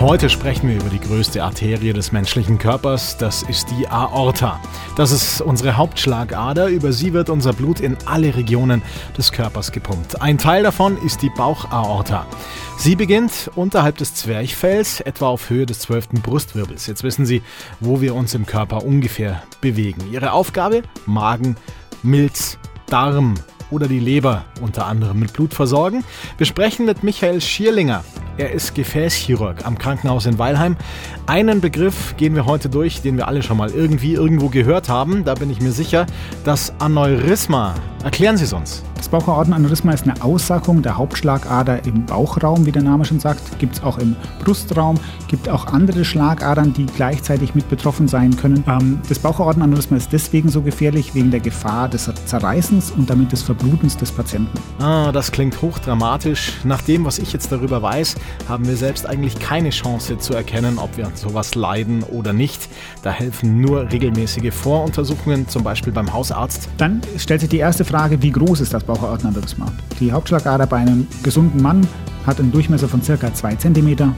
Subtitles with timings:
[0.00, 4.60] Heute sprechen wir über die größte Arterie des menschlichen Körpers, das ist die Aorta.
[4.94, 8.80] Das ist unsere Hauptschlagader, über sie wird unser Blut in alle Regionen
[9.16, 10.22] des Körpers gepumpt.
[10.22, 12.26] Ein Teil davon ist die Bauchaorta.
[12.78, 16.10] Sie beginnt unterhalb des Zwerchfells, etwa auf Höhe des 12.
[16.22, 16.86] Brustwirbels.
[16.86, 17.42] Jetzt wissen Sie,
[17.80, 20.12] wo wir uns im Körper ungefähr bewegen.
[20.12, 20.82] Ihre Aufgabe?
[21.06, 21.56] Magen,
[22.04, 23.34] Milz, Darm
[23.72, 26.04] oder die Leber unter anderem mit Blut versorgen.
[26.36, 28.04] Wir sprechen mit Michael Schierlinger.
[28.38, 30.76] Er ist Gefäßchirurg am Krankenhaus in Weilheim.
[31.26, 35.24] Einen Begriff gehen wir heute durch, den wir alle schon mal irgendwie irgendwo gehört haben.
[35.24, 36.06] Da bin ich mir sicher.
[36.44, 37.74] Das Aneurysma.
[38.08, 38.82] Erklären Sie es uns.
[38.96, 43.58] Das Bauchaortenaneurysma ist eine Aussackung der Hauptschlagader im Bauchraum, wie der Name schon sagt.
[43.58, 44.98] Gibt es auch im Brustraum,
[45.28, 48.64] gibt auch andere Schlagadern, die gleichzeitig mit betroffen sein können.
[48.66, 53.42] Ähm, das Bauchaortenaneurysma ist deswegen so gefährlich, wegen der Gefahr des Zerreißens und damit des
[53.42, 54.58] Verblutens des Patienten.
[54.82, 56.54] Ah, das klingt hochdramatisch.
[56.64, 58.16] Nach dem, was ich jetzt darüber weiß,
[58.48, 62.68] haben wir selbst eigentlich keine Chance zu erkennen, ob wir an sowas leiden oder nicht.
[63.02, 66.70] Da helfen nur regelmäßige Voruntersuchungen, zum Beispiel beim Hausarzt.
[66.78, 69.66] Dann stellt sich die erste Frage, wie groß ist das Bauchaortenaneurysma?
[69.98, 71.86] Die Hauptschlagader bei einem gesunden Mann
[72.26, 73.34] hat einen Durchmesser von ca.
[73.34, 74.12] 2 cm, 1,8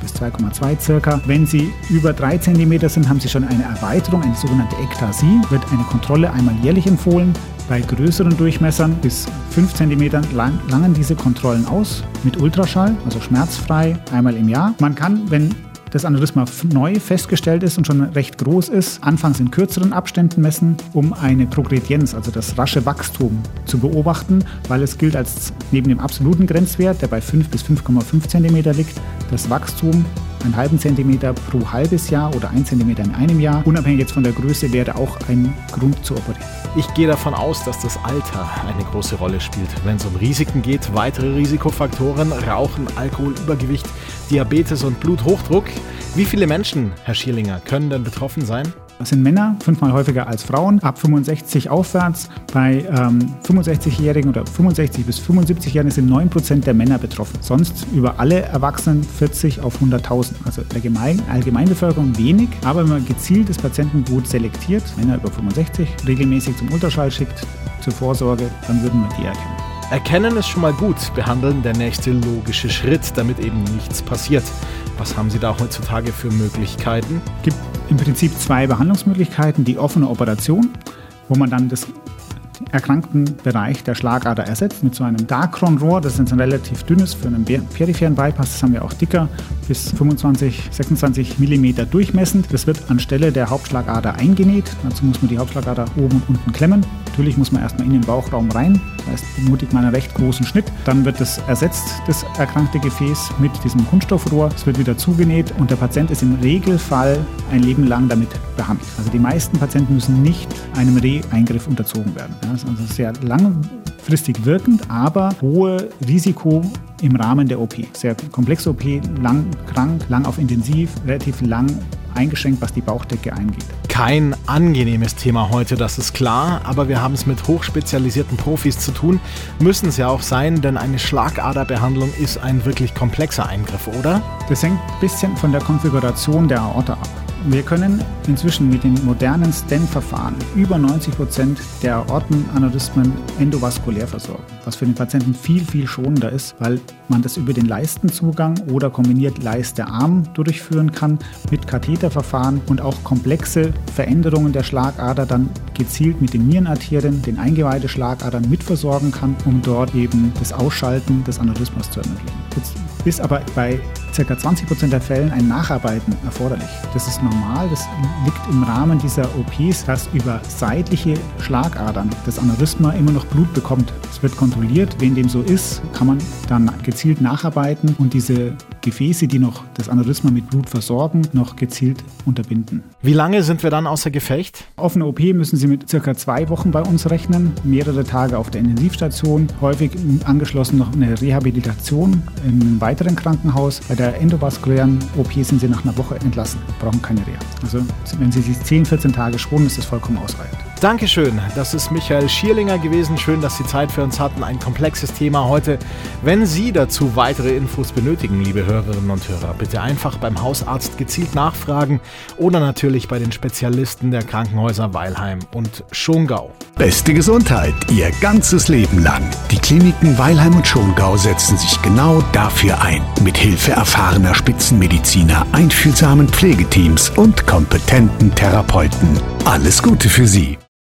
[0.00, 1.20] bis 2,2 circa.
[1.26, 5.40] Wenn sie über 3 cm sind, haben sie schon eine Erweiterung, eine sogenannte Ektasie.
[5.50, 7.32] Wird eine Kontrolle einmal jährlich empfohlen.
[7.68, 13.98] Bei größeren Durchmessern bis 5 cm lang, langen diese Kontrollen aus mit Ultraschall, also schmerzfrei,
[14.12, 14.74] einmal im Jahr.
[14.78, 15.52] Man kann, wenn
[15.94, 20.76] das Aneurysma neu festgestellt ist und schon recht groß ist, anfangs in kürzeren Abständen messen,
[20.92, 26.00] um eine Progredienz, also das rasche Wachstum, zu beobachten, weil es gilt als neben dem
[26.00, 29.00] absoluten Grenzwert, der bei 5 bis 5,5 cm liegt,
[29.30, 30.04] das Wachstum
[30.44, 34.22] einen halben Zentimeter pro halbes Jahr oder ein Zentimeter in einem Jahr, unabhängig jetzt von
[34.22, 36.44] der Größe, wäre auch ein Grund zu operieren.
[36.76, 40.62] Ich gehe davon aus, dass das Alter eine große Rolle spielt, wenn es um Risiken
[40.62, 40.94] geht.
[40.94, 43.86] Weitere Risikofaktoren, Rauchen, Alkohol, Übergewicht,
[44.30, 45.64] Diabetes und Bluthochdruck.
[46.14, 48.72] Wie viele Menschen, Herr Schierlinger, können denn betroffen sein?
[48.98, 52.28] Das sind Männer, fünfmal häufiger als Frauen, ab 65 aufwärts.
[52.52, 57.38] Bei ähm, 65-Jährigen oder 65 bis 75-Jährigen sind 9% der Männer betroffen.
[57.40, 60.32] Sonst über alle Erwachsenen 40 auf 100.000.
[60.44, 65.88] Also der Gemein Allgemeinbevölkerung wenig, aber wenn man gezielt das Patientengut selektiert, Männer über 65,
[66.06, 67.46] regelmäßig zum Ultraschall schickt,
[67.80, 69.53] zur Vorsorge, dann würden wir die erkennen.
[69.90, 74.44] Erkennen ist schon mal gut, behandeln der nächste logische Schritt, damit eben nichts passiert.
[74.98, 77.20] Was haben Sie da heutzutage für Möglichkeiten?
[77.38, 77.56] Es gibt
[77.90, 79.64] im Prinzip zwei Behandlungsmöglichkeiten.
[79.64, 80.70] Die offene Operation,
[81.28, 81.86] wo man dann das
[82.70, 86.00] erkrankten Bereich der Schlagader ersetzt mit so einem Dacron-Rohr.
[86.00, 88.52] Das ist ein relativ dünnes für einen peripheren Bypass.
[88.52, 89.28] Das haben wir auch dicker,
[89.68, 92.52] bis 25, 26 mm durchmessend.
[92.52, 94.64] Das wird anstelle der Hauptschlagader eingenäht.
[94.82, 96.84] Dazu muss man die Hauptschlagader oben und unten klemmen.
[97.06, 98.80] Natürlich muss man erstmal in den Bauchraum rein.
[99.06, 100.64] Das heißt, benötigt man einen recht großen Schnitt.
[100.84, 104.50] Dann wird das ersetzt, das erkrankte Gefäß, mit diesem Kunststoffrohr.
[104.54, 108.88] Es wird wieder zugenäht und der Patient ist im Regelfall ein Leben lang damit behandelt.
[108.98, 112.34] Also die meisten Patienten müssen nicht einem Re-Eingriff unterzogen werden.
[112.42, 116.62] Das ist also sehr langfristig wirkend, aber hohe Risiko
[117.02, 117.74] im Rahmen der OP.
[117.92, 118.84] Sehr komplexe OP,
[119.22, 121.66] lang krank, lang auf intensiv, relativ lang
[122.14, 123.64] eingeschränkt, was die Bauchdecke angeht.
[123.88, 128.92] Kein angenehmes Thema heute, das ist klar, aber wir haben es mit hochspezialisierten Profis zu
[128.92, 129.20] tun.
[129.60, 134.22] Müssen es ja auch sein, denn eine Schlagaderbehandlung ist ein wirklich komplexer Eingriff, oder?
[134.48, 137.33] Das hängt ein bisschen von der Konfiguration der Aorta ab.
[137.46, 144.76] Wir können inzwischen mit den modernen Stent-Verfahren über 90 Prozent der Aortenaneurysmen endovaskulär versorgen, was
[144.76, 149.42] für den Patienten viel, viel schonender ist, weil man das über den Leistenzugang oder kombiniert
[149.42, 151.18] Leiste-Arm durchführen kann
[151.50, 158.48] mit Katheterverfahren und auch komplexe Veränderungen der Schlagader dann gezielt mit den Nierenarterien, den Eingeweideschlagadern
[158.48, 162.38] mitversorgen kann, um dort eben das Ausschalten des Aneurysmas zu ermöglichen.
[162.56, 163.78] Jetzt ist aber bei
[164.16, 164.38] ca.
[164.38, 166.68] 20 Prozent der Fällen ein Nacharbeiten erforderlich.
[166.92, 167.84] Das ist normal, das
[168.24, 173.92] liegt im Rahmen dieser OPs, dass über seitliche Schlagadern das Aneurysma immer noch Blut bekommt.
[174.10, 176.18] Es wird kontrolliert, wenn dem so ist, kann man
[176.48, 178.52] dann gezielt nacharbeiten und diese
[178.84, 182.82] Gefäße, die noch das Aneurysma mit Blut versorgen, noch gezielt unterbinden.
[183.02, 184.64] Wie lange sind wir dann außer Gefecht?
[184.76, 188.60] Offene OP müssen Sie mit circa zwei Wochen bei uns rechnen, mehrere Tage auf der
[188.60, 189.92] Intensivstation, häufig
[190.24, 193.80] angeschlossen noch eine Rehabilitation in einem weiteren Krankenhaus.
[193.88, 197.38] Bei der endovaskulären OP sind Sie nach einer Woche entlassen, brauchen keine Reha.
[197.62, 197.80] Also
[198.18, 200.63] wenn Sie sich 10, 14 Tage schonen, ist das vollkommen ausreichend.
[200.80, 203.16] Dankeschön, das ist Michael Schierlinger gewesen.
[203.16, 204.44] Schön, dass Sie Zeit für uns hatten.
[204.44, 205.78] Ein komplexes Thema heute.
[206.22, 211.34] Wenn Sie dazu weitere Infos benötigen, liebe Hörerinnen und Hörer, bitte einfach beim Hausarzt gezielt
[211.34, 212.00] nachfragen
[212.36, 216.52] oder natürlich bei den Spezialisten der Krankenhäuser Weilheim und Schongau.
[216.76, 219.22] Beste Gesundheit Ihr ganzes Leben lang.
[219.50, 223.02] Die Kliniken Weilheim und Schongau setzen sich genau dafür ein.
[223.22, 229.08] Mit Hilfe erfahrener Spitzenmediziner, einfühlsamen Pflegeteams und kompetenten Therapeuten.
[229.44, 230.58] Alles Gute für Sie.